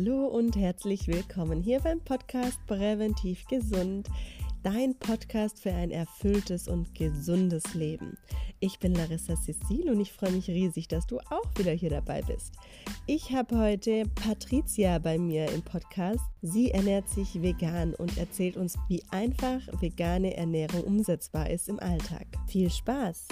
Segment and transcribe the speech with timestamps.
[0.00, 4.08] Hallo und herzlich willkommen hier beim Podcast Präventiv Gesund,
[4.62, 8.16] dein Podcast für ein erfülltes und gesundes Leben.
[8.60, 12.22] Ich bin Larissa Cecil und ich freue mich riesig, dass du auch wieder hier dabei
[12.22, 12.54] bist.
[13.06, 16.24] Ich habe heute Patricia bei mir im Podcast.
[16.40, 22.26] Sie ernährt sich vegan und erzählt uns, wie einfach vegane Ernährung umsetzbar ist im Alltag.
[22.46, 23.28] Viel Spaß!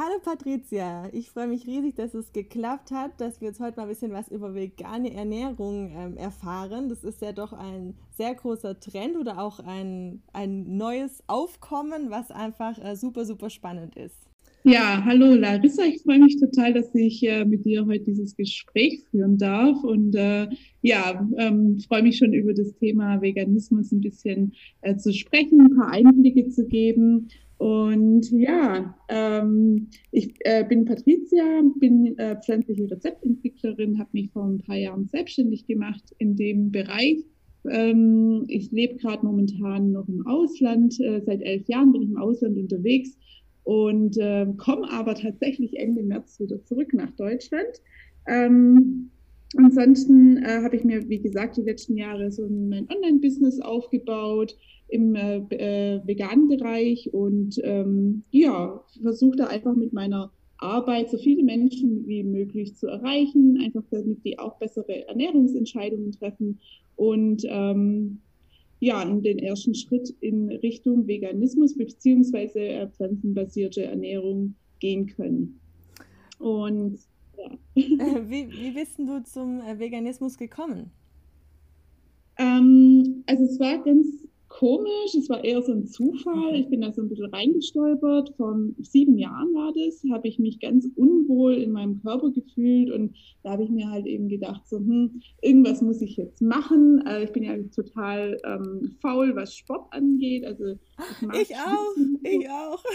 [0.00, 3.82] Hallo Patricia, ich freue mich riesig, dass es geklappt hat, dass wir jetzt heute mal
[3.82, 6.88] ein bisschen was über vegane Ernährung ähm, erfahren.
[6.88, 12.30] Das ist ja doch ein sehr großer Trend oder auch ein, ein neues Aufkommen, was
[12.30, 14.14] einfach äh, super, super spannend ist.
[14.62, 19.02] Ja, hallo Larissa, ich freue mich total, dass ich äh, mit dir heute dieses Gespräch
[19.10, 20.46] führen darf und äh,
[20.80, 24.52] ja, ähm, freue mich schon über das Thema Veganismus ein bisschen
[24.82, 31.62] äh, zu sprechen, ein paar Einblicke zu geben und ja, ähm, ich äh, bin Patricia,
[31.80, 37.24] bin äh, pflanzliche Rezeptentwicklerin, habe mich vor ein paar Jahren selbstständig gemacht in dem Bereich.
[37.68, 41.00] Ähm, ich lebe gerade momentan noch im Ausland.
[41.00, 43.18] Äh, seit elf Jahren bin ich im Ausland unterwegs
[43.64, 47.82] und äh, komme aber tatsächlich Ende März wieder zurück nach Deutschland.
[48.28, 49.10] Ähm,
[49.56, 54.56] ansonsten äh, habe ich mir, wie gesagt, die letzten Jahre so mein Online-Business aufgebaut
[54.88, 61.18] im äh, äh, veganen Bereich und ähm, ja, versuche da einfach mit meiner Arbeit so
[61.18, 66.58] viele Menschen wie möglich zu erreichen, einfach damit die auch bessere Ernährungsentscheidungen treffen
[66.96, 68.18] und ähm,
[68.80, 75.60] ja, den ersten Schritt in Richtung Veganismus beziehungsweise äh, pflanzenbasierte Ernährung gehen können.
[76.38, 76.98] Und
[77.36, 77.50] ja.
[77.76, 80.90] Äh, wie, wie bist du zum äh, Veganismus gekommen?
[82.36, 84.27] Ähm, also es war ganz
[84.58, 85.14] komisch.
[85.16, 86.56] Es war eher so ein Zufall.
[86.56, 88.34] Ich bin da so ein bisschen reingestolpert.
[88.36, 93.16] Vor sieben Jahren war das, habe ich mich ganz unwohl in meinem Körper gefühlt und
[93.44, 97.02] da habe ich mir halt eben gedacht, so, hm, irgendwas muss ich jetzt machen.
[97.06, 100.44] Also ich bin ja total ähm, faul, was Sport angeht.
[100.44, 100.76] Also
[101.34, 102.82] ich, ich auch, ich auch.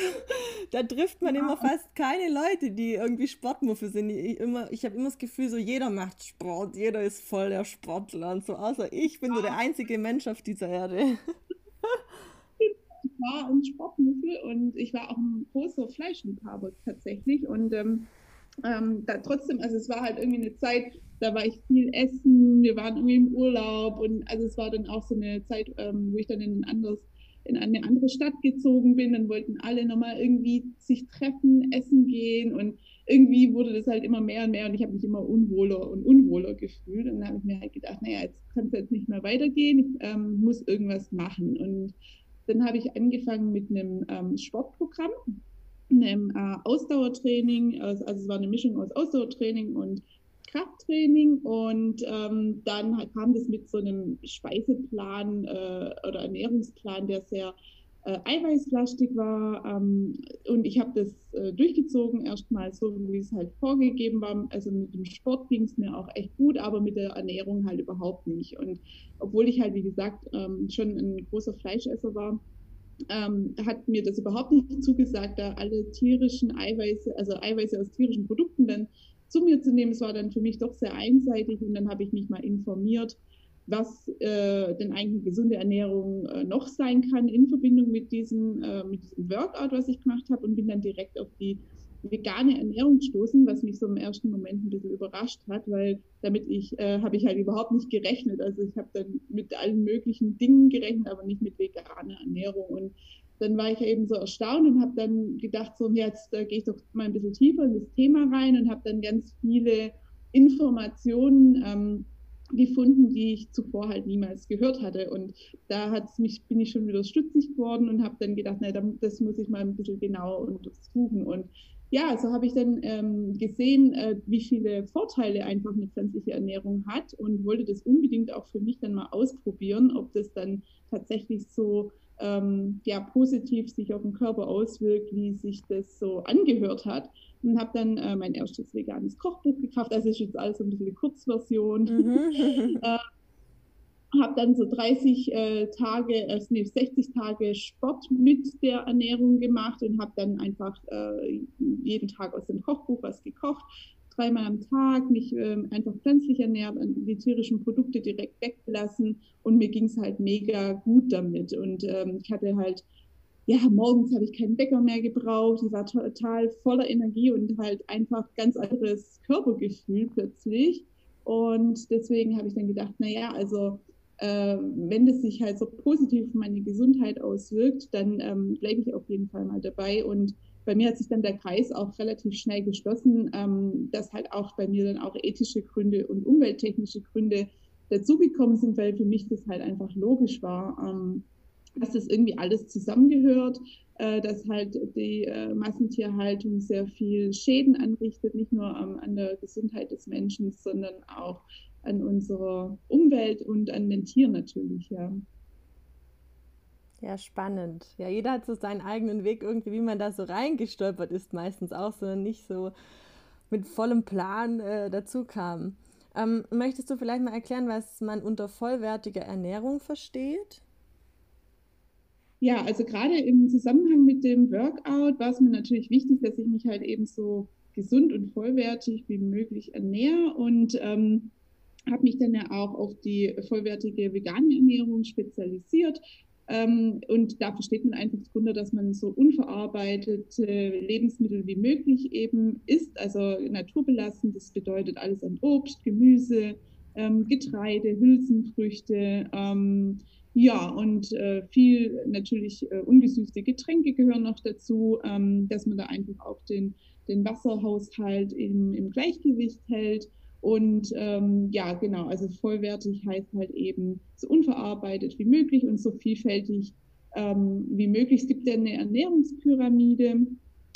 [0.71, 1.41] Da trifft man ja.
[1.41, 4.09] immer fast keine Leute, die irgendwie Sportmuffel sind.
[4.09, 4.39] Ich,
[4.71, 8.45] ich habe immer das Gefühl, so jeder macht Sport, jeder ist voll der Sportler und
[8.45, 11.17] so, außer ich bin so der einzige Mensch auf dieser Erde
[12.59, 17.47] ich war ein Sportmuffel und ich war auch ein großer Fleischliebhaber tatsächlich.
[17.47, 18.07] Und ähm,
[18.63, 22.61] ähm, da trotzdem, also es war halt irgendwie eine Zeit, da war ich viel essen,
[22.61, 26.11] wir waren irgendwie im Urlaub und also es war dann auch so eine Zeit, ähm,
[26.11, 26.99] wo ich dann in ein anderes
[27.45, 32.53] in eine andere Stadt gezogen bin, dann wollten alle nochmal irgendwie sich treffen, essen gehen
[32.53, 35.89] und irgendwie wurde das halt immer mehr und mehr und ich habe mich immer unwohler
[35.89, 37.07] und unwohler gefühlt.
[37.07, 39.79] Und dann habe ich mir halt gedacht, naja, jetzt kann es jetzt nicht mehr weitergehen,
[39.79, 41.57] ich ähm, muss irgendwas machen.
[41.57, 41.93] Und
[42.47, 45.11] dann habe ich angefangen mit einem ähm, Sportprogramm,
[45.89, 50.01] einem äh, Ausdauertraining, also, also es war eine Mischung aus Ausdauertraining und
[50.47, 51.39] Krafttraining.
[51.39, 57.53] Und ähm, dann kam das mit so einem Speiseplan äh, oder Ernährungsplan, der sehr
[58.05, 59.65] äh, eiweißlastig war.
[59.65, 64.45] Ähm, und ich habe das äh, durchgezogen, erstmal so, wie es halt vorgegeben war.
[64.49, 67.79] Also mit dem Sport ging es mir auch echt gut, aber mit der Ernährung halt
[67.79, 68.57] überhaupt nicht.
[68.59, 68.79] Und
[69.19, 72.39] obwohl ich halt, wie gesagt, ähm, schon ein großer Fleischesser war,
[73.09, 78.27] ähm, hat mir das überhaupt nicht zugesagt, da alle tierischen Eiweiße, also Eiweiße aus tierischen
[78.27, 78.87] Produkten dann
[79.27, 79.91] zu mir zu nehmen.
[79.93, 83.17] Es war dann für mich doch sehr einseitig und dann habe ich mich mal informiert,
[83.65, 88.83] was äh, denn eigentlich gesunde Ernährung äh, noch sein kann in Verbindung mit diesem, äh,
[88.83, 91.59] mit diesem Workout, was ich gemacht habe und bin dann direkt auf die
[92.03, 96.45] vegane Ernährung gestoßen, was mich so im ersten Moment ein bisschen überrascht hat, weil damit
[96.49, 98.41] ich, äh, habe ich halt überhaupt nicht gerechnet.
[98.41, 102.65] Also ich habe dann mit allen möglichen Dingen gerechnet, aber nicht mit veganer Ernährung.
[102.65, 102.95] Und
[103.39, 106.77] dann war ich eben so erstaunt und habe dann gedacht, so jetzt gehe ich doch
[106.91, 109.93] mal ein bisschen tiefer in das Thema rein und habe dann ganz viele
[110.33, 112.05] Informationen ähm,
[112.55, 115.09] gefunden, die ich zuvor halt niemals gehört hatte.
[115.09, 115.33] Und
[115.67, 119.19] da hat's mich, bin ich schon wieder stutzig geworden und habe dann gedacht, na, das
[119.19, 121.23] muss ich mal ein bisschen genauer untersuchen.
[121.23, 121.49] Und
[121.89, 126.83] ja, so habe ich dann ähm, gesehen, äh, wie viele Vorteile einfach eine pflanzliche Ernährung
[126.87, 131.47] hat und wollte das unbedingt auch für mich dann mal ausprobieren, ob das dann tatsächlich
[131.49, 137.09] so ähm, ja, positiv sich auf den Körper auswirkt, wie sich das so angehört hat.
[137.41, 139.91] Und habe dann äh, mein erstes veganes Kochbuch gekauft.
[139.91, 141.83] Das ist jetzt alles so ein bisschen eine Kurzversion.
[141.83, 142.79] Mhm.
[142.81, 142.97] äh,
[144.21, 149.81] habe dann so 30 äh, Tage, äh, nee, 60 Tage Sport mit der Ernährung gemacht
[149.81, 151.41] und habe dann einfach äh,
[151.83, 153.63] jeden Tag aus dem Kochbuch was gekocht,
[154.15, 159.69] dreimal am Tag, mich ähm, einfach pflanzlich ernährt, die tierischen Produkte direkt weggelassen und mir
[159.69, 161.53] ging es halt mega gut damit.
[161.53, 162.83] Und ähm, ich hatte halt
[163.45, 165.63] ja, morgens habe ich keinen Wecker mehr gebraucht.
[165.65, 170.85] Ich war total voller Energie und halt einfach ganz anderes Körpergefühl plötzlich.
[171.25, 173.79] Und deswegen habe ich dann gedacht, naja, also
[174.17, 178.93] äh, wenn das sich halt so positiv auf meine Gesundheit auswirkt, dann ähm, bleibe ich
[178.93, 180.05] auf jeden Fall mal dabei.
[180.05, 184.31] Und bei mir hat sich dann der Kreis auch relativ schnell geschlossen, ähm, dass halt
[184.31, 187.47] auch bei mir dann auch ethische Gründe und umwelttechnische Gründe
[187.89, 191.23] dazugekommen sind, weil für mich das halt einfach logisch war, ähm,
[191.75, 193.59] dass das irgendwie alles zusammengehört,
[193.95, 199.37] äh, dass halt die äh, Massentierhaltung sehr viel Schäden anrichtet, nicht nur ähm, an der
[199.37, 201.41] Gesundheit des Menschen, sondern auch
[201.83, 205.11] an unserer Umwelt und an den Tieren natürlich, ja.
[207.03, 207.85] Ja, spannend.
[207.97, 211.73] Ja, jeder hat so seinen eigenen Weg irgendwie, wie man da so reingestolpert ist, meistens
[211.73, 212.71] auch, sondern nicht so
[213.49, 215.75] mit vollem Plan äh, dazu kam.
[216.15, 220.61] Ähm, möchtest du vielleicht mal erklären, was man unter vollwertiger Ernährung versteht?
[222.39, 226.47] Ja, also gerade im Zusammenhang mit dem Workout war es mir natürlich wichtig, dass ich
[226.47, 231.31] mich halt eben so gesund und vollwertig wie möglich ernähre und ähm,
[231.91, 235.99] habe mich dann ja auch auf die vollwertige vegane Ernährung spezialisiert.
[236.47, 242.61] Ähm, und da versteht man einfach darunter, dass man so unverarbeitete Lebensmittel wie möglich eben
[242.65, 244.33] isst, also naturbelassen.
[244.33, 246.55] Das bedeutet alles an Obst, Gemüse,
[246.95, 249.29] ähm, Getreide, Hülsenfrüchte.
[249.31, 249.99] Ähm,
[250.33, 255.85] ja, und äh, viel natürlich äh, ungesüßte Getränke gehören noch dazu, ähm, dass man da
[255.85, 256.73] einfach auch den,
[257.07, 260.09] den Wasserhaushalt im, im Gleichgewicht hält.
[260.43, 265.91] Und ähm, ja, genau, also vollwertig heißt halt eben so unverarbeitet wie möglich und so
[265.93, 266.73] vielfältig
[267.15, 268.23] ähm, wie möglich.
[268.23, 270.19] Es gibt ja eine Ernährungspyramide,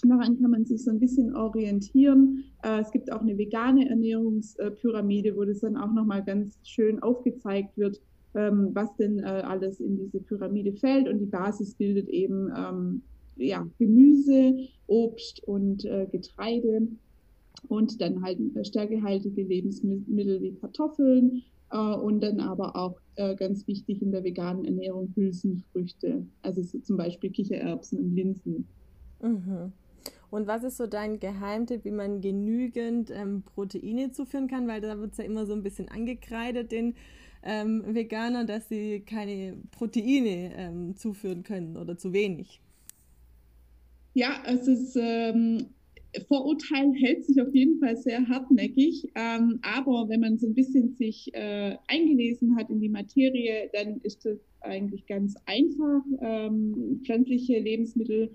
[0.04, 2.46] daran kann man sich so ein bisschen orientieren.
[2.64, 7.78] Äh, es gibt auch eine vegane Ernährungspyramide, wo das dann auch nochmal ganz schön aufgezeigt
[7.78, 8.00] wird,
[8.36, 11.10] ähm, was denn äh, alles in diese Pyramide fällt.
[11.10, 13.02] Und die Basis bildet eben ähm,
[13.36, 14.56] ja, Gemüse,
[14.88, 16.88] Obst und äh, Getreide
[17.68, 24.02] und dann halt stärkehaltige Lebensmittel wie Kartoffeln äh, und dann aber auch äh, ganz wichtig
[24.02, 28.68] in der veganen Ernährung Hülsenfrüchte, also so zum Beispiel Kichererbsen und Linsen.
[29.22, 29.72] Mhm.
[30.30, 34.68] Und was ist so dein Geheimtipp, wie man genügend ähm, Proteine zuführen kann?
[34.68, 36.96] Weil da wird es ja immer so ein bisschen angekreidet, den
[37.44, 42.60] ähm, Veganern, dass sie keine Proteine ähm, zuführen können oder zu wenig.
[44.14, 45.68] Ja, es ist ähm,
[46.22, 50.94] Vorurteil hält sich auf jeden Fall sehr hartnäckig, ähm, aber wenn man so ein bisschen
[50.96, 56.02] sich äh, eingelesen hat in die Materie, dann ist es eigentlich ganz einfach.
[56.22, 58.32] Ähm, pflanzliche Lebensmittel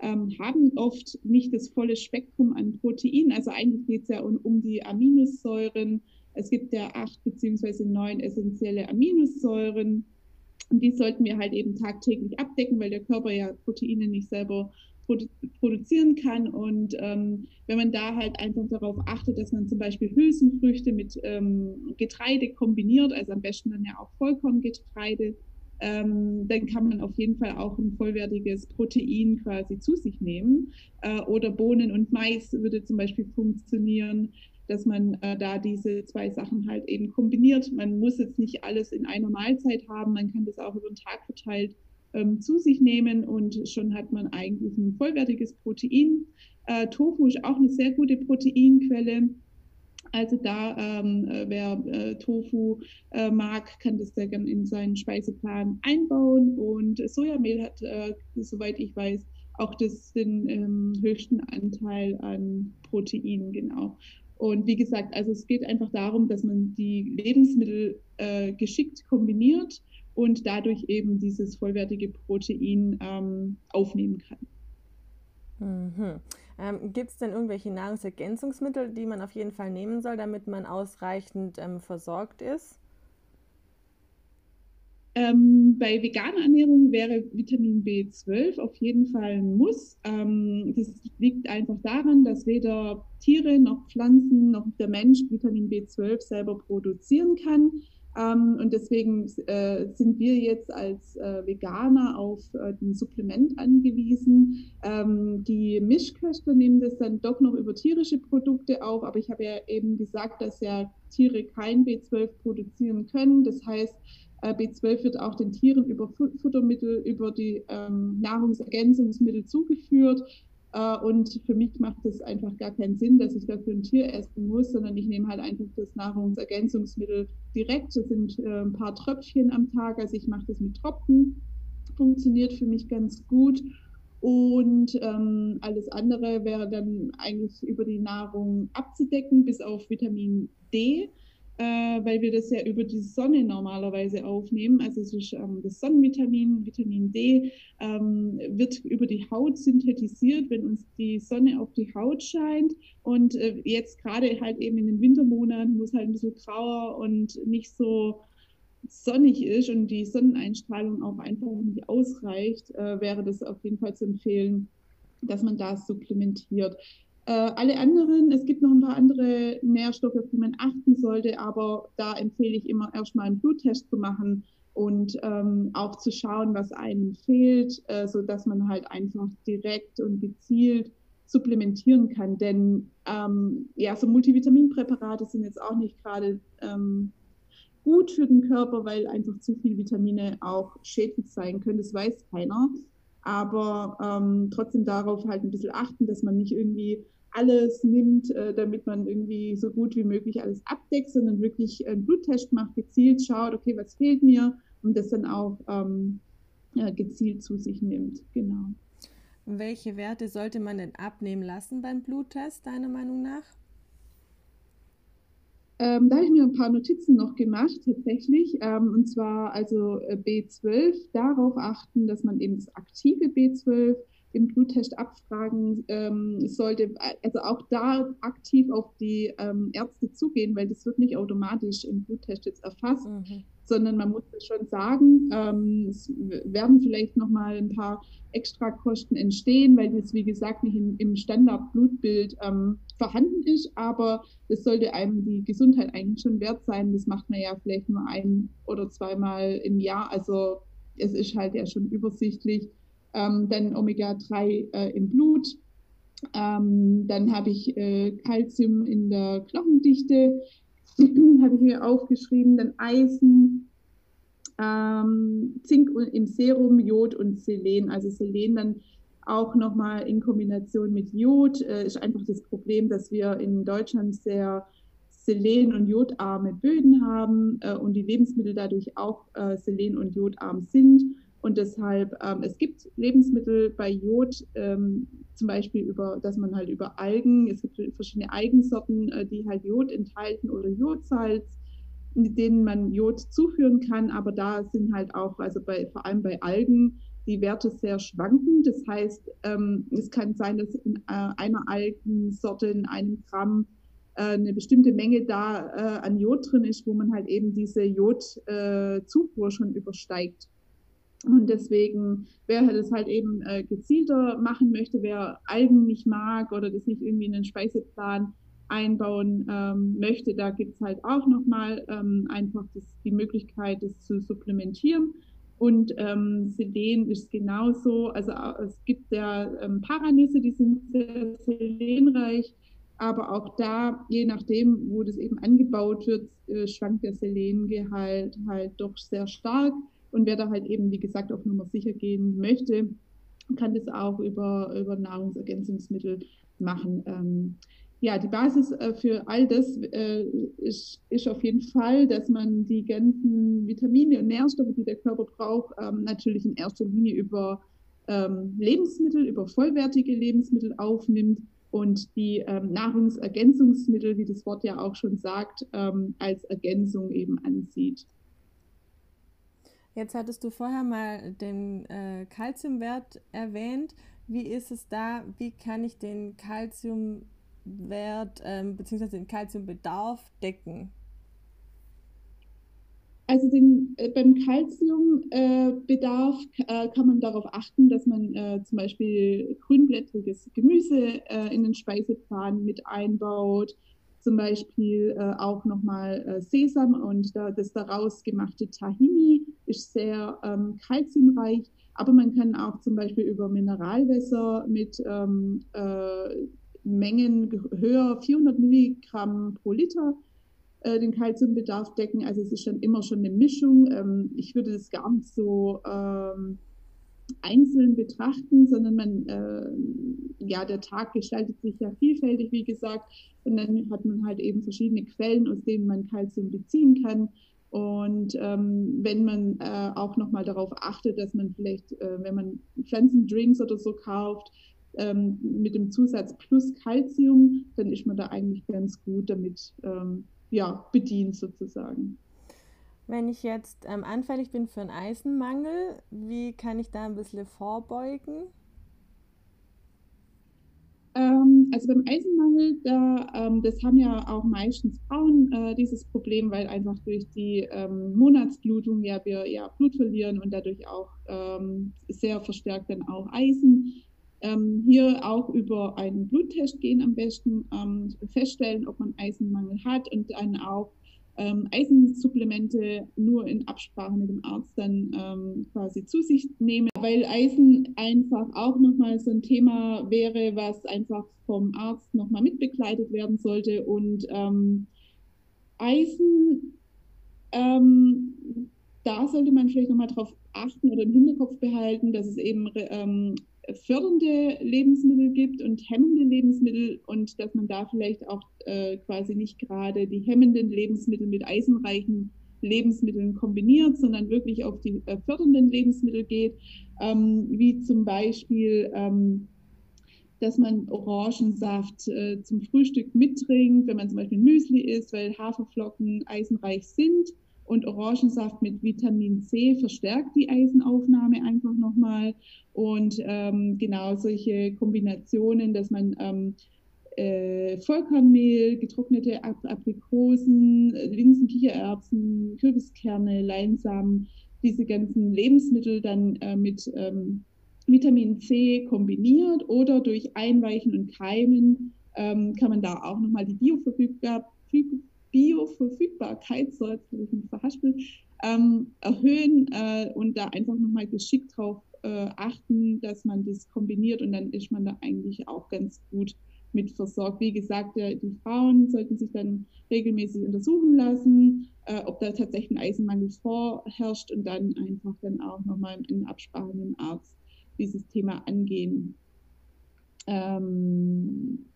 [0.00, 3.32] ähm, haben oft nicht das volle Spektrum an Protein.
[3.32, 6.02] Also eigentlich geht es ja um, um, die Aminosäuren.
[6.34, 10.04] Es gibt ja acht beziehungsweise neun essentielle Aminosäuren.
[10.68, 14.72] Und die sollten wir halt eben tagtäglich abdecken, weil der Körper ja Proteine nicht selber
[15.06, 15.26] produ
[15.60, 16.48] produzieren kann.
[16.48, 21.18] Und ähm, wenn man da halt einfach darauf achtet, dass man zum Beispiel Hülsenfrüchte mit
[21.22, 25.36] ähm, Getreide kombiniert, also am besten dann ja auch Vollkorngetreide,
[25.80, 30.72] ähm, dann kann man auf jeden Fall auch ein vollwertiges Protein quasi zu sich nehmen.
[31.02, 34.32] Äh, oder Bohnen und Mais würde zum Beispiel funktionieren,
[34.68, 37.70] dass man äh, da diese zwei Sachen halt eben kombiniert.
[37.72, 40.96] Man muss jetzt nicht alles in einer Mahlzeit haben, man kann das auch über den
[40.96, 41.76] Tag verteilt
[42.16, 46.24] ähm, zu sich nehmen und schon hat man eigentlich ein vollwertiges Protein.
[46.66, 49.28] Äh, Tofu ist auch eine sehr gute Proteinquelle.
[50.12, 52.78] Also da, ähm, äh, wer äh, Tofu
[53.10, 56.58] äh, mag, kann das sehr gerne in seinen Speiseplan einbauen.
[56.58, 59.26] Und Sojamehl hat, äh, soweit ich weiß,
[59.58, 63.96] auch das, den ähm, höchsten Anteil an Proteinen, genau.
[64.38, 69.82] Und wie gesagt, also es geht einfach darum, dass man die Lebensmittel äh, geschickt kombiniert
[70.16, 74.38] und dadurch eben dieses vollwertige Protein ähm, aufnehmen kann.
[75.58, 76.20] Mhm.
[76.58, 80.66] Ähm, Gibt es denn irgendwelche Nahrungsergänzungsmittel, die man auf jeden Fall nehmen soll, damit man
[80.66, 82.78] ausreichend ähm, versorgt ist?
[85.14, 89.98] Ähm, bei veganer Ernährung wäre Vitamin B12 auf jeden Fall ein Muss.
[90.04, 96.20] Ähm, das liegt einfach daran, dass weder Tiere noch Pflanzen noch der Mensch Vitamin B12
[96.20, 97.72] selber produzieren kann.
[98.16, 104.72] Ähm, und deswegen äh, sind wir jetzt als äh, Veganer auf äh, ein Supplement angewiesen.
[104.82, 109.44] Ähm, die Mischköster nehmen das dann doch noch über tierische Produkte auf, aber ich habe
[109.44, 113.44] ja eben gesagt, dass ja Tiere kein B12 produzieren können.
[113.44, 113.94] Das heißt,
[114.42, 120.22] äh, B12 wird auch den Tieren über Futtermittel, über die ähm, Nahrungsergänzungsmittel zugeführt.
[120.76, 124.12] Äh, und für mich macht es einfach gar keinen Sinn, dass ich dafür ein Tier
[124.12, 127.96] essen muss, sondern ich nehme halt einfach das Nahrungsergänzungsmittel direkt.
[127.96, 129.98] Das sind äh, ein paar Tröpfchen am Tag.
[129.98, 131.40] Also ich mache das mit Tropfen.
[131.96, 133.62] funktioniert für mich ganz gut.
[134.20, 141.10] Und ähm, alles andere wäre dann eigentlich über die Nahrung abzudecken, bis auf Vitamin D
[141.58, 141.64] äh,
[142.04, 144.80] weil wir das ja über die Sonne normalerweise aufnehmen.
[144.80, 150.84] Also ist ähm, das Sonnenvitamin, Vitamin D, ähm, wird über die Haut synthetisiert, wenn uns
[150.98, 152.74] die Sonne auf die Haut scheint.
[153.02, 156.98] Und äh, jetzt gerade halt eben in den Wintermonaten, wo es halt ein bisschen grauer
[156.98, 158.20] und nicht so
[158.88, 163.96] sonnig ist und die Sonneneinstrahlung auch einfach nicht ausreicht, äh, wäre das auf jeden Fall
[163.96, 164.68] zu empfehlen,
[165.22, 166.76] dass man das supplementiert.
[167.26, 171.38] Äh, alle anderen, es gibt noch ein paar andere Nährstoffe, auf die man achten sollte,
[171.40, 176.54] aber da empfehle ich immer erstmal einen Bluttest zu machen und ähm, auch zu schauen,
[176.54, 180.92] was einem fehlt, äh, so dass man halt einfach direkt und gezielt
[181.26, 182.38] supplementieren kann.
[182.38, 187.10] Denn ähm, ja, so Multivitaminpräparate sind jetzt auch nicht gerade ähm,
[187.82, 191.78] gut für den Körper, weil einfach zu viele Vitamine auch schädlich sein können.
[191.78, 192.68] Das weiß keiner.
[193.22, 197.04] Aber ähm, trotzdem darauf halt ein bisschen achten, dass man nicht irgendwie
[197.36, 202.06] alles nimmt, äh, damit man irgendwie so gut wie möglich alles abdeckt, sondern wirklich einen
[202.06, 206.20] Bluttest macht, gezielt schaut, okay, was fehlt mir und das dann auch ähm,
[206.74, 208.22] ja, gezielt zu sich nimmt.
[208.32, 208.70] Genau.
[209.44, 213.44] Welche Werte sollte man denn abnehmen lassen beim Bluttest, deiner Meinung nach?
[215.78, 218.56] Ähm, da habe ich mir ein paar Notizen noch gemacht, tatsächlich.
[218.60, 223.96] Ähm, und zwar also äh, B12, darauf achten, dass man eben das aktive B12
[224.36, 230.68] im Bluttest abfragen ähm, sollte, also auch da aktiv auf die ähm, Ärzte zugehen, weil
[230.68, 233.44] das wird nicht automatisch im Bluttest jetzt erfasst, mhm.
[233.64, 235.30] sondern man muss schon sagen.
[235.32, 236.12] Ähm, es
[236.44, 238.02] werden vielleicht nochmal ein paar
[238.32, 244.64] Extrakosten entstehen, weil das, wie gesagt, nicht in, im Standardblutbild ähm, vorhanden ist, aber das
[244.64, 246.92] sollte einem die Gesundheit eigentlich schon wert sein.
[246.92, 250.58] Das macht man ja vielleicht nur ein oder zweimal im Jahr, also
[250.98, 252.70] es ist halt ja schon übersichtlich
[253.16, 255.48] ähm, dann Omega-3 äh, im Blut.
[256.34, 260.40] Ähm, dann habe ich äh, Calcium in der Knochendichte,
[260.98, 263.70] habe ich mir aufgeschrieben, dann Eisen,
[264.58, 267.90] ähm, Zink im Serum, Jod und Selen.
[267.90, 268.76] Also Selen dann
[269.22, 271.60] auch nochmal in Kombination mit Jod.
[271.62, 274.66] Äh, ist einfach das Problem, dass wir in Deutschland sehr
[275.10, 280.62] selen- und jodarme Böden haben äh, und die Lebensmittel dadurch auch äh, selen- und jodarm
[280.62, 281.02] sind.
[281.46, 286.68] Und deshalb, ähm, es gibt Lebensmittel bei Jod, ähm, zum Beispiel über, dass man halt
[286.68, 291.56] über Algen, es gibt verschiedene Algensorten, äh, die halt Jod enthalten oder Jodsalz,
[292.14, 294.10] mit denen man Jod zuführen kann.
[294.10, 296.98] Aber da sind halt auch, also bei, vor allem bei Algen,
[297.28, 298.66] die Werte sehr schwankend.
[298.66, 303.68] Das heißt, ähm, es kann sein, dass in äh, einer Algensorte in einem Gramm
[304.16, 307.84] äh, eine bestimmte Menge da äh, an Jod drin ist, wo man halt eben diese
[307.84, 310.48] Jodzufuhr äh, schon übersteigt.
[311.26, 316.70] Und deswegen, wer das halt eben äh, gezielter machen möchte, wer Algen nicht mag oder
[316.70, 318.32] das nicht irgendwie in den Speiseplan
[318.68, 324.00] einbauen ähm, möchte, da gibt es halt auch nochmal ähm, einfach das, die Möglichkeit, das
[324.02, 325.14] zu supplementieren.
[325.58, 332.54] Und ähm, Selen ist genauso, also es gibt ja ähm, Paranüsse, die sind sehr selenreich,
[332.98, 338.72] aber auch da, je nachdem, wo das eben angebaut wird, äh, schwankt der Selengehalt halt
[338.76, 339.72] doch sehr stark.
[340.16, 342.88] Und wer da halt eben, wie gesagt, auf Nummer sicher gehen möchte,
[343.56, 346.20] kann das auch über, über Nahrungsergänzungsmittel
[346.58, 347.02] machen.
[347.04, 347.56] Ähm,
[348.00, 350.22] ja, die Basis äh, für all das äh,
[350.56, 355.26] ist, ist auf jeden Fall, dass man die ganzen Vitamine und Nährstoffe, die der Körper
[355.36, 357.60] braucht, ähm, natürlich in erster Linie über
[358.08, 361.42] ähm, Lebensmittel, über vollwertige Lebensmittel aufnimmt
[361.72, 367.38] und die ähm, Nahrungsergänzungsmittel, wie das Wort ja auch schon sagt, ähm, als Ergänzung eben
[367.44, 368.06] ansieht.
[369.96, 373.94] Jetzt hattest du vorher mal den äh, Calciumwert erwähnt.
[374.28, 375.24] Wie ist es da?
[375.38, 379.06] Wie kann ich den Calciumwert ähm, bzw.
[379.06, 380.90] den Calciumbedarf decken?
[383.26, 388.76] Also den, äh, beim Calciumbedarf äh, äh, kann man darauf achten, dass man äh, zum
[388.76, 393.74] Beispiel grünblättriges Gemüse äh, in den Speiseplan mit einbaut,
[394.20, 401.70] zum Beispiel auch nochmal Sesam und da, das daraus gemachte Tahini ist sehr ähm, kalziumreich.
[401.94, 406.46] Aber man kann auch zum Beispiel über Mineralwässer mit ähm, äh,
[406.84, 410.14] Mengen höher, 400 Milligramm pro Liter,
[410.80, 412.24] äh, den Kalziumbedarf decken.
[412.24, 413.90] Also es ist dann immer schon eine Mischung.
[413.90, 416.58] Ähm, ich würde das gar nicht so ähm,
[417.42, 423.10] einzeln betrachten, sondern man, äh, ja, der Tag gestaltet sich ja vielfältig, wie gesagt,
[423.44, 427.28] und dann hat man halt eben verschiedene Quellen, aus denen man Kalzium beziehen kann.
[427.70, 432.60] Und ähm, wenn man äh, auch nochmal darauf achtet, dass man vielleicht, äh, wenn man
[432.84, 434.50] Pflanzendrinks oder so kauft,
[434.94, 440.24] ähm, mit dem Zusatz plus Calcium, dann ist man da eigentlich ganz gut damit ähm,
[440.50, 442.18] ja, bedient sozusagen.
[443.08, 447.46] Wenn ich jetzt ähm, anfällig bin für einen Eisenmangel, wie kann ich da ein bisschen
[447.46, 448.48] vorbeugen?
[451.76, 456.66] Also beim Eisenmangel, da, ähm, das haben ja auch meistens Frauen äh, dieses Problem, weil
[456.68, 462.40] einfach durch die ähm, Monatsblutung ja wir ja Blut verlieren und dadurch auch ähm, sehr
[462.40, 463.92] verstärkt dann auch Eisen.
[464.40, 470.10] Ähm, hier auch über einen Bluttest gehen am besten, ähm, feststellen, ob man Eisenmangel hat
[470.14, 470.92] und dann auch
[471.38, 477.24] ähm, Eisensupplemente nur in Absprache mit dem Arzt dann ähm, quasi zu sich nehmen, weil
[477.24, 483.38] Eisen einfach auch nochmal so ein Thema wäre, was einfach vom Arzt nochmal mitbegleitet werden
[483.38, 483.84] sollte.
[483.84, 484.86] Und ähm,
[485.78, 486.74] Eisen,
[487.52, 488.34] ähm,
[489.04, 493.36] da sollte man vielleicht nochmal drauf achten oder im Hinterkopf behalten, dass es eben ähm,
[493.74, 499.58] fördernde Lebensmittel gibt und hemmende Lebensmittel und dass man da vielleicht auch äh, quasi nicht
[499.58, 502.30] gerade die hemmenden Lebensmittel mit eisenreichen
[502.62, 506.54] Lebensmitteln kombiniert, sondern wirklich auf die äh, fördernden Lebensmittel geht,
[507.00, 509.48] ähm, wie zum Beispiel, ähm,
[510.40, 516.24] dass man Orangensaft äh, zum Frühstück mittrinkt, wenn man zum Beispiel Müsli isst, weil Haferflocken
[516.26, 517.32] eisenreich sind
[517.66, 522.34] und Orangensaft mit Vitamin C verstärkt die Eisenaufnahme einfach nochmal.
[522.72, 526.54] Und ähm, genau solche Kombinationen, dass man ähm,
[527.16, 534.28] äh, Vollkornmehl, getrocknete Aprikosen, Linsen, Kichererbsen, Kürbiskerne, Leinsamen,
[534.62, 537.44] diese ganzen Lebensmittel dann äh, mit ähm,
[537.86, 543.54] Vitamin C kombiniert oder durch Einweichen und Keimen ähm, kann man da auch nochmal die
[543.54, 544.44] Bioverfügbarkeit
[545.36, 548.00] Bioverfügbarkeit, so jetzt habe ich mich verhaspelt,
[548.42, 554.22] ähm, erhöhen äh, und da einfach nochmal geschickt drauf äh, achten, dass man das kombiniert
[554.22, 556.32] und dann ist man da eigentlich auch ganz gut
[556.72, 557.40] mit versorgt.
[557.40, 562.78] Wie gesagt, die Frauen sollten sich dann regelmäßig untersuchen lassen, äh, ob da tatsächlich ein
[562.78, 567.34] Eisenmangel vorherrscht und dann einfach dann auch nochmal in Absprache mit dem Arzt
[567.78, 569.14] dieses Thema angehen.
[570.26, 571.66] Ähm,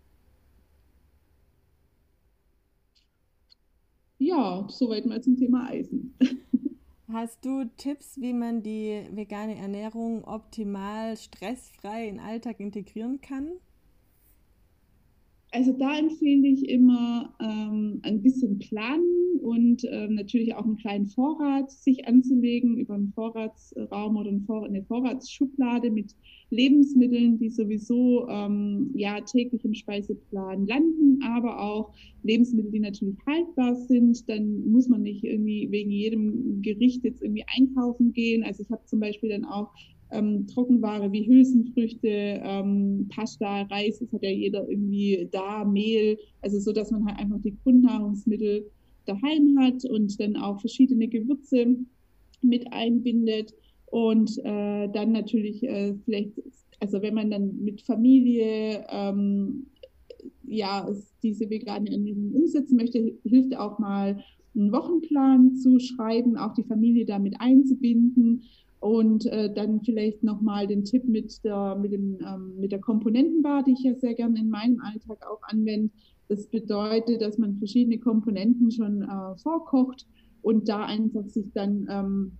[4.21, 6.15] ja, soweit mal zum Thema Eisen.
[7.13, 13.49] Hast du Tipps, wie man die vegane Ernährung optimal stressfrei in den Alltag integrieren kann?
[15.53, 21.09] Also da empfehle ich immer ähm, ein bisschen planen und ähm, natürlich auch einen kleinen
[21.09, 26.15] Vorrat sich anzulegen über einen Vorratsraum oder eine Vorratsschublade mit
[26.51, 33.75] Lebensmitteln, die sowieso ähm, ja täglich im Speiseplan landen, aber auch Lebensmittel, die natürlich haltbar
[33.75, 34.29] sind.
[34.29, 38.45] Dann muss man nicht irgendwie wegen jedem Gericht jetzt irgendwie einkaufen gehen.
[38.45, 39.73] Also ich habe zum Beispiel dann auch
[40.11, 46.59] ähm, Trockenware wie Hülsenfrüchte, ähm, Pasta, Reis, das hat ja jeder irgendwie da, Mehl, also
[46.59, 48.71] so, dass man halt einfach die Grundnahrungsmittel
[49.07, 51.77] daheim hat und dann auch verschiedene Gewürze
[52.43, 53.55] mit einbindet
[53.87, 56.33] und äh, dann natürlich äh, vielleicht,
[56.81, 59.67] also wenn man dann mit Familie ähm,
[60.47, 60.89] ja
[61.23, 64.23] diese vegane Ernährung umsetzen möchte, hilft auch mal
[64.55, 68.43] einen Wochenplan zu schreiben, auch die Familie damit einzubinden
[68.81, 73.63] und äh, dann vielleicht nochmal den Tipp mit der, mit, dem, ähm, mit der Komponentenbar,
[73.63, 75.91] die ich ja sehr gerne in meinem Alltag auch anwende.
[76.29, 80.07] Das bedeutet, dass man verschiedene Komponenten schon äh, vorkocht
[80.43, 82.33] und da einfach sich dann ähm,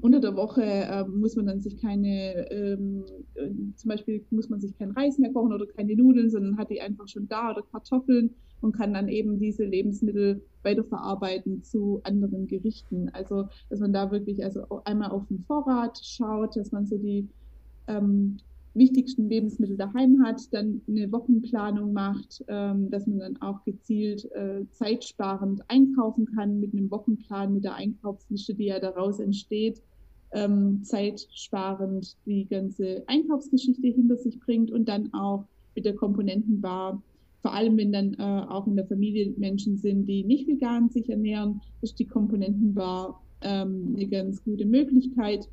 [0.00, 4.60] unter der Woche äh, muss man dann sich keine, ähm, äh, zum Beispiel muss man
[4.60, 7.62] sich kein Reis mehr kochen oder keine Nudeln, sondern hat die einfach schon da oder
[7.70, 8.30] Kartoffeln
[8.62, 13.10] und kann dann eben diese Lebensmittel weiterverarbeiten zu anderen Gerichten.
[13.12, 17.28] Also, dass man da wirklich also einmal auf den Vorrat schaut, dass man so die
[17.88, 18.38] ähm,
[18.74, 24.64] wichtigsten Lebensmittel daheim hat, dann eine Wochenplanung macht, ähm, dass man dann auch gezielt äh,
[24.70, 29.82] zeitsparend einkaufen kann mit einem Wochenplan, mit der Einkaufsliste, die ja daraus entsteht,
[30.32, 35.44] ähm, zeitsparend die ganze Einkaufsgeschichte hinter sich bringt und dann auch
[35.74, 37.02] mit der Komponentenbar
[37.42, 41.10] vor allem wenn dann äh, auch in der Familie Menschen sind, die nicht vegan sich
[41.10, 45.48] ernähren, ist die Komponentenbar ähm, eine ganz gute Möglichkeit,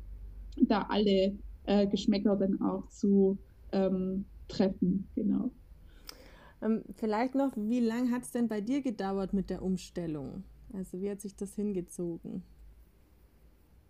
[0.68, 3.38] da alle äh, Geschmäcker dann auch zu
[3.72, 5.08] ähm, treffen.
[5.16, 5.50] Genau.
[6.62, 10.44] Ähm, vielleicht noch, wie lange hat es denn bei dir gedauert mit der Umstellung?
[10.72, 12.42] Also wie hat sich das hingezogen?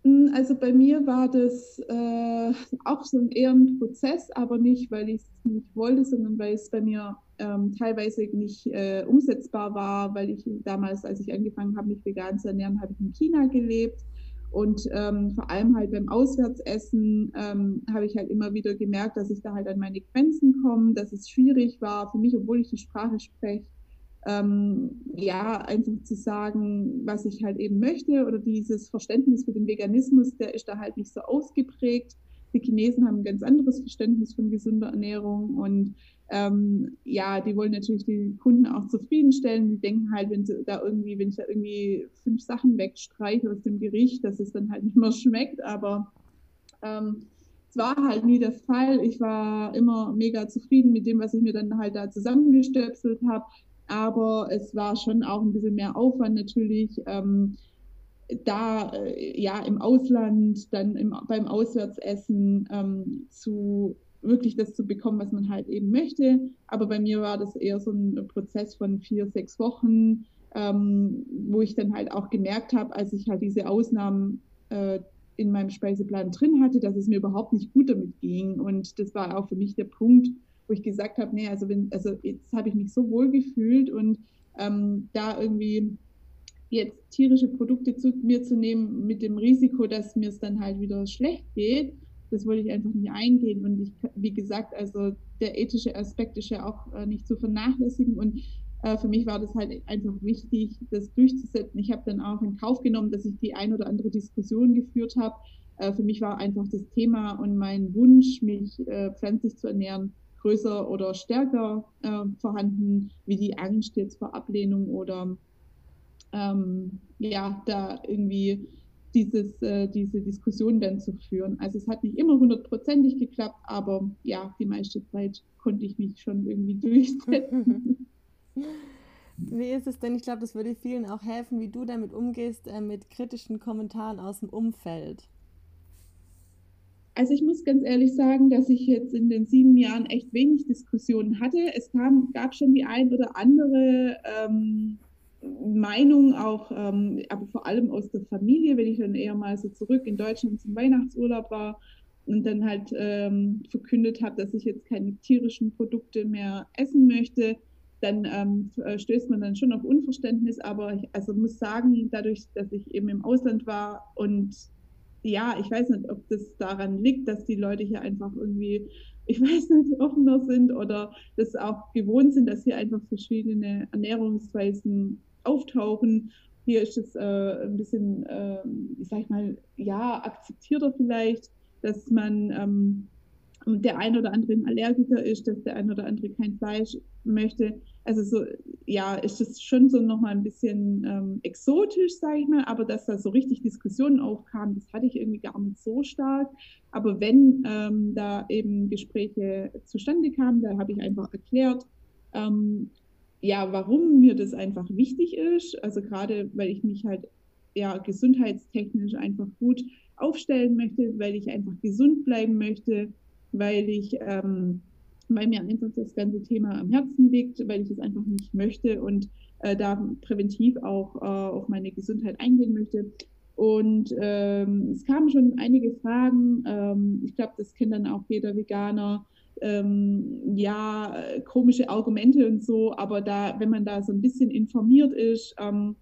[0.03, 2.53] Hm, also bei mir war das äh,
[2.85, 6.55] auch so ein eher ein Prozess, aber nicht, weil ich es nicht wollte, sondern weil
[6.55, 11.77] es bei mir ähm, teilweise nicht äh, umsetzbar war, weil ich damals, als ich angefangen
[11.77, 14.03] habe, mich vegan zu ernähren, habe ich in China gelebt.
[14.51, 19.29] Und ähm, vor allem halt beim Auswärtsessen ähm, habe ich halt immer wieder gemerkt, dass
[19.29, 22.69] ich da halt an meine Grenzen komme, dass es schwierig war für mich, obwohl ich
[22.69, 23.65] die Sprache spreche,
[24.27, 29.65] ähm, ja, einfach zu sagen, was ich halt eben möchte oder dieses Verständnis für den
[29.65, 32.15] Veganismus, der ist da halt nicht so ausgeprägt.
[32.53, 35.95] Die Chinesen haben ein ganz anderes Verständnis von gesunder Ernährung und
[36.29, 39.69] ähm, ja, die wollen natürlich die Kunden auch zufriedenstellen.
[39.69, 43.61] Die denken halt, wenn sie da irgendwie, wenn ich da irgendwie fünf Sachen wegstreiche aus
[43.61, 46.11] dem Gericht, dass es dann halt nicht mehr schmeckt, aber
[46.83, 47.23] ähm,
[47.69, 49.03] es war halt nie der Fall.
[49.03, 53.45] Ich war immer mega zufrieden mit dem, was ich mir dann halt da zusammengestöpselt habe
[53.91, 57.01] aber es war schon auch ein bisschen mehr Aufwand natürlich.
[57.07, 57.57] Ähm,
[58.45, 65.19] da äh, ja im Ausland, dann im, beim Auswärtsessen ähm, zu wirklich das zu bekommen,
[65.19, 66.39] was man halt eben möchte.
[66.67, 70.25] Aber bei mir war das eher so ein Prozess von vier, sechs Wochen,
[70.55, 74.99] ähm, wo ich dann halt auch gemerkt habe, als ich halt diese Ausnahmen äh,
[75.35, 78.59] in meinem Speiseplan drin hatte, dass es mir überhaupt nicht gut damit ging.
[78.59, 80.29] Und das war auch für mich der Punkt,
[80.71, 83.89] wo ich gesagt habe, nee, also wenn, also jetzt habe ich mich so wohl gefühlt
[83.89, 84.17] und
[84.57, 85.97] ähm, da irgendwie
[86.69, 90.79] jetzt tierische Produkte zu mir zu nehmen mit dem Risiko, dass mir es dann halt
[90.79, 91.93] wieder schlecht geht,
[92.29, 93.65] das wollte ich einfach nicht eingehen.
[93.65, 98.17] Und ich, wie gesagt, also der ethische Aspekt ist ja auch äh, nicht zu vernachlässigen.
[98.17, 98.39] Und
[98.83, 101.77] äh, für mich war das halt einfach wichtig, das durchzusetzen.
[101.79, 105.17] Ich habe dann auch in Kauf genommen, dass ich die ein oder andere Diskussion geführt
[105.17, 105.35] habe.
[105.79, 110.13] Äh, für mich war einfach das Thema und mein Wunsch, mich äh, pflanzlich zu ernähren,
[110.41, 115.37] größer oder stärker äh, vorhanden, wie die Angst jetzt vor Ablehnung oder
[116.33, 118.67] ähm, ja, da irgendwie
[119.13, 121.59] dieses, äh, diese Diskussion dann zu führen.
[121.59, 126.19] Also es hat nicht immer hundertprozentig geklappt, aber ja, die meiste Zeit konnte ich mich
[126.21, 128.07] schon irgendwie durchsetzen.
[129.37, 130.15] Wie ist es denn?
[130.15, 134.19] Ich glaube, das würde vielen auch helfen, wie du damit umgehst äh, mit kritischen Kommentaren
[134.19, 135.27] aus dem Umfeld.
[137.21, 140.65] Also ich muss ganz ehrlich sagen, dass ich jetzt in den sieben Jahren echt wenig
[140.65, 141.59] Diskussionen hatte.
[141.75, 144.97] Es kam, gab schon die ein oder andere ähm,
[145.63, 149.69] Meinung auch, ähm, aber vor allem aus der Familie, wenn ich dann eher mal so
[149.69, 151.79] zurück in Deutschland zum Weihnachtsurlaub war
[152.25, 157.55] und dann halt ähm, verkündet habe, dass ich jetzt keine tierischen Produkte mehr essen möchte,
[157.99, 160.59] dann ähm, äh, stößt man dann schon auf Unverständnis.
[160.59, 164.55] Aber ich also muss sagen, dadurch, dass ich eben im Ausland war und
[165.23, 168.87] ja, ich weiß nicht, ob das daran liegt, dass die Leute hier einfach irgendwie,
[169.25, 175.21] ich weiß nicht, offener sind oder das auch gewohnt sind, dass hier einfach verschiedene Ernährungsweisen
[175.43, 176.31] auftauchen.
[176.65, 178.59] Hier ist es äh, ein bisschen, äh,
[178.99, 181.49] ich sag mal, ja, akzeptierter vielleicht,
[181.81, 183.07] dass man ähm,
[183.65, 187.79] der ein oder andere ein Allergiker ist, dass der ein oder andere kein Fleisch möchte.
[188.03, 188.45] Also so,
[188.85, 193.05] ja, ist das schon so nochmal ein bisschen ähm, exotisch, sage ich mal, aber dass
[193.05, 196.49] da so richtig Diskussionen aufkamen, das hatte ich irgendwie gar nicht so stark.
[196.91, 201.85] Aber wenn ähm, da eben Gespräche zustande kamen, da habe ich einfach erklärt,
[202.33, 202.89] ähm,
[203.41, 205.83] ja, warum mir das einfach wichtig ist.
[205.83, 207.27] Also gerade, weil ich mich halt
[207.75, 209.81] ja gesundheitstechnisch einfach gut
[210.15, 213.13] aufstellen möchte, weil ich einfach gesund bleiben möchte
[213.51, 214.81] weil ich, ähm,
[215.35, 219.01] weil mir einfach das ganze Thema am Herzen liegt, weil ich es einfach nicht möchte
[219.01, 223.11] und äh, da präventiv auch äh, auf meine Gesundheit eingehen möchte.
[223.55, 226.63] Und ähm, es kamen schon einige Fragen.
[226.65, 229.25] Ähm, ich glaube, das kennt dann auch jeder Veganer.
[229.61, 231.15] Ähm, ja,
[231.45, 235.95] komische Argumente und so, aber da, wenn man da so ein bisschen informiert ist, ähm,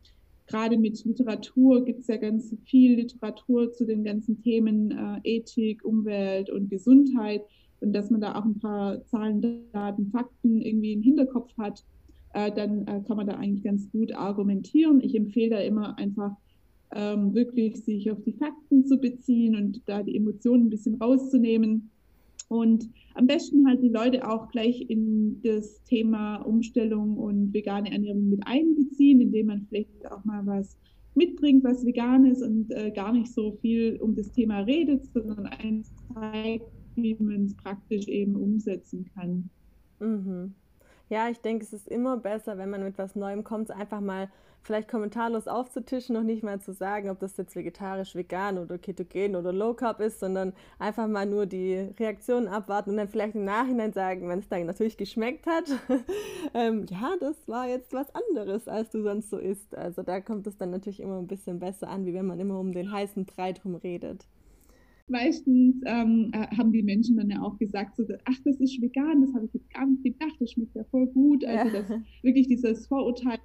[0.47, 5.83] gerade mit Literatur gibt es ja ganz viel Literatur zu den ganzen Themen äh, Ethik,
[5.83, 7.41] Umwelt und Gesundheit
[7.81, 11.83] und dass man da auch ein paar Zahlen, Daten, Fakten irgendwie im Hinterkopf hat,
[12.33, 15.01] äh, dann äh, kann man da eigentlich ganz gut argumentieren.
[15.01, 16.31] Ich empfehle da immer einfach
[16.93, 21.89] ähm, wirklich sich auf die Fakten zu beziehen und da die Emotionen ein bisschen rauszunehmen
[22.49, 28.29] und am besten halt die Leute auch gleich in das Thema Umstellung und vegane Ernährung
[28.29, 30.75] mit einbeziehen, indem man vielleicht auch mal was
[31.13, 35.45] mitbringt, was vegan ist und äh, gar nicht so viel um das Thema redet, sondern
[35.45, 36.65] eins zeigt,
[37.01, 39.49] wie man es praktisch eben umsetzen kann.
[39.99, 40.53] Mhm.
[41.09, 44.29] Ja, ich denke, es ist immer besser, wenn man mit was Neuem kommt, einfach mal
[44.61, 49.35] vielleicht kommentarlos aufzutischen, noch nicht mal zu sagen, ob das jetzt vegetarisch, vegan oder ketogen
[49.35, 53.45] oder low carb ist, sondern einfach mal nur die Reaktionen abwarten und dann vielleicht im
[53.45, 55.65] Nachhinein sagen, wenn es dann natürlich geschmeckt hat,
[56.53, 59.75] ähm, ja, das war jetzt was anderes, als du sonst so isst.
[59.75, 62.59] Also da kommt es dann natürlich immer ein bisschen besser an, wie wenn man immer
[62.59, 64.27] um den heißen Brei drum redet.
[65.09, 69.21] Meistens ähm, äh, haben die Menschen dann ja auch gesagt, so, ach, das ist vegan,
[69.21, 71.43] das habe ich jetzt gar nicht gedacht, das schmeckt ja voll gut.
[71.45, 71.81] Also, ja.
[71.81, 73.39] dass wirklich dieses Vorurteil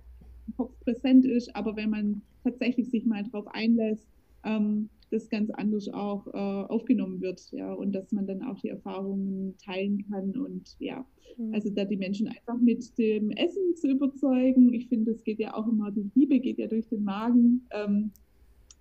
[0.46, 4.07] im Kopf präsent ist, aber wenn man tatsächlich sich mal drauf einlässt,
[4.44, 8.68] ähm, das ganz anders auch äh, aufgenommen wird, ja, und dass man dann auch die
[8.68, 11.07] Erfahrungen teilen kann und ja,
[11.38, 11.55] mhm.
[11.55, 14.72] also da die Menschen einfach mit dem Essen zu überzeugen.
[14.72, 18.11] Ich finde, das geht ja auch immer, die Liebe geht ja durch den Magen ähm,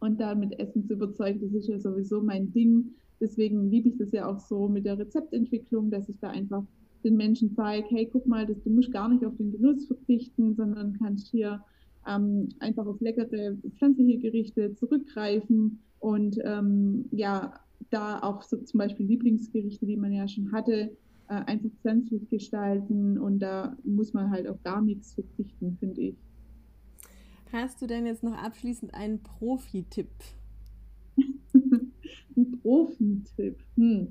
[0.04, 2.92] und da mit Essen zu überzeugen, das ist ja sowieso mein Ding.
[3.22, 6.64] Deswegen liebe ich das ja auch so mit der Rezeptentwicklung, dass ich da einfach
[7.06, 10.56] den Menschen zeige, hey, guck mal, das, du musst gar nicht auf den Genuss verzichten,
[10.56, 11.64] sondern kannst hier
[12.08, 17.54] ähm, einfach auf leckere pflanzliche Gerichte zurückgreifen und ähm, ja,
[17.90, 20.92] da auch so zum Beispiel Lieblingsgerichte, die man ja schon hatte,
[21.30, 26.16] äh, einfach pflanzlich gestalten und da muss man halt auf gar nichts verzichten, finde ich.
[27.54, 30.08] Hast du denn jetzt noch abschließend einen Profi-Tipp?
[32.36, 33.60] Ein Profi-Tipp.
[33.78, 34.08] Hm.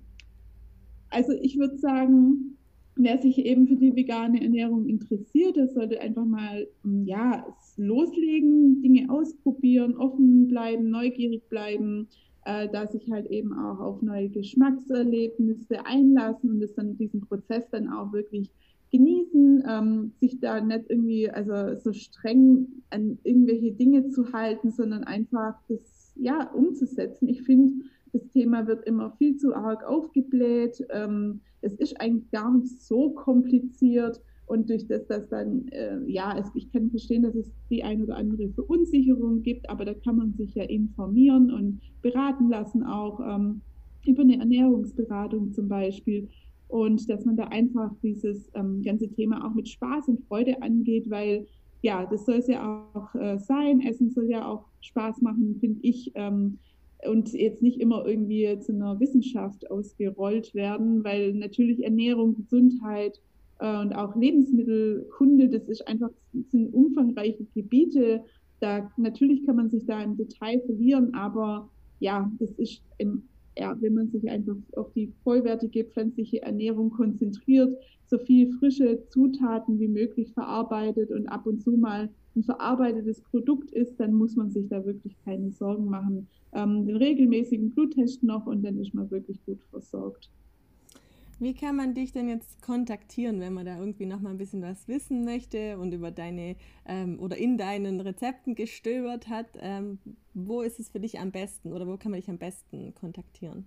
[1.11, 2.57] Also ich würde sagen,
[2.95, 7.45] wer sich eben für die vegane Ernährung interessiert, der sollte einfach mal hm, ja,
[7.77, 12.07] loslegen, Dinge ausprobieren, offen bleiben, neugierig bleiben,
[12.45, 17.69] äh, da sich halt eben auch auf neue Geschmackserlebnisse einlassen und es dann diesen Prozess
[17.71, 18.53] dann auch wirklich
[18.93, 25.05] genießen, ähm, sich da nicht irgendwie also so streng an irgendwelche Dinge zu halten, sondern
[25.05, 27.29] einfach das ja umzusetzen.
[27.29, 30.85] Ich finde, das Thema wird immer viel zu arg aufgebläht.
[30.91, 34.21] Ähm, es ist eigentlich gar nicht so kompliziert.
[34.47, 38.03] Und durch das, dass dann, äh, ja, es, ich kann verstehen, dass es die ein
[38.03, 43.21] oder andere Verunsicherung gibt, aber da kann man sich ja informieren und beraten lassen, auch
[43.21, 43.63] ähm,
[44.05, 46.29] über eine Ernährungsberatung zum Beispiel.
[46.73, 51.11] Und dass man da einfach dieses ähm, ganze Thema auch mit Spaß und Freude angeht,
[51.11, 51.47] weil
[51.83, 53.83] ja, das soll es ja auch äh, sein.
[53.83, 56.13] Essen soll ja auch Spaß machen, finde ich.
[56.15, 56.59] Ähm,
[57.07, 63.21] und jetzt nicht immer irgendwie zu einer Wissenschaft ausgerollt werden, weil natürlich Ernährung, Gesundheit
[63.59, 68.25] äh, und auch Lebensmittelkunde, das ist einfach, das sind umfangreiche Gebiete.
[68.61, 71.69] Da natürlich kann man sich da im Detail verlieren, aber
[72.01, 73.25] ja, das ist im,
[73.63, 77.73] ja, wenn man sich einfach auf die vollwertige pflanzliche Ernährung konzentriert,
[78.07, 83.71] so viel frische Zutaten wie möglich verarbeitet und ab und zu mal ein verarbeitetes Produkt
[83.71, 86.27] ist, dann muss man sich da wirklich keine Sorgen machen.
[86.53, 90.29] Ähm, den regelmäßigen Bluttest noch und dann ist man wirklich gut versorgt.
[91.43, 94.63] Wie kann man dich denn jetzt kontaktieren, wenn man da irgendwie noch mal ein bisschen
[94.63, 96.55] was wissen möchte und über deine
[96.87, 99.49] ähm, oder in deinen Rezepten gestöbert hat?
[99.61, 99.99] Ähm,
[100.35, 103.67] wo ist es für dich am besten oder wo kann man dich am besten kontaktieren?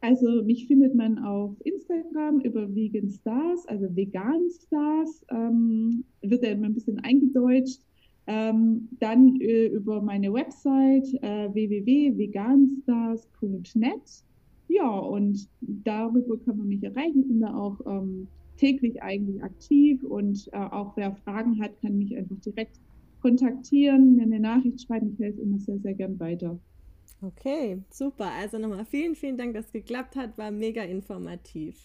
[0.00, 6.50] Also mich findet man auf Instagram über Vegan Stars, also Vegan Stars, ähm, wird ja
[6.50, 7.80] immer ein bisschen eingedeutscht.
[8.28, 14.25] Ähm, dann äh, über meine Website äh, www.veganstars.net
[14.68, 17.20] ja, und darüber kann man mich erreichen.
[17.20, 21.98] Ich bin da auch ähm, täglich eigentlich aktiv und äh, auch wer Fragen hat, kann
[21.98, 22.80] mich einfach direkt
[23.20, 25.12] kontaktieren, mir eine Nachricht schreiben.
[25.12, 26.58] Ich helfe immer sehr, sehr gern weiter.
[27.22, 28.30] Okay, super.
[28.40, 30.36] Also nochmal vielen, vielen Dank, dass es geklappt hat.
[30.38, 31.76] War mega informativ.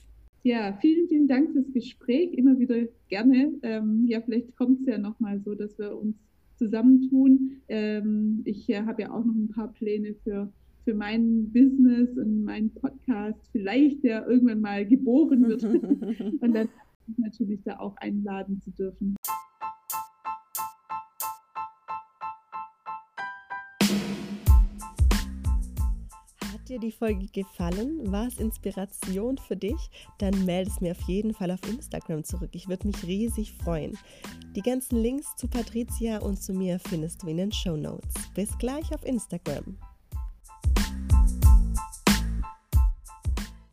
[0.43, 2.33] Ja, vielen, vielen Dank fürs Gespräch.
[2.33, 3.53] Immer wieder gerne.
[3.61, 6.15] Ähm, ja, vielleicht kommt es ja nochmal so, dass wir uns
[6.57, 7.61] zusammentun.
[7.69, 10.51] Ähm, ich äh, habe ja auch noch ein paar Pläne für
[10.83, 15.63] für mein Business und meinen Podcast vielleicht der irgendwann mal geboren wird.
[16.41, 16.69] und dann
[17.17, 19.15] natürlich da auch einladen zu dürfen.
[26.51, 28.11] Hat dir die Folge gefallen?
[28.11, 29.89] War es Inspiration für dich?
[30.19, 32.51] Dann melde es mir auf jeden Fall auf Instagram zurück.
[32.53, 33.97] Ich würde mich riesig freuen.
[34.55, 38.13] Die ganzen Links zu Patricia und zu mir findest du in den Show Notes.
[38.35, 39.77] Bis gleich auf Instagram.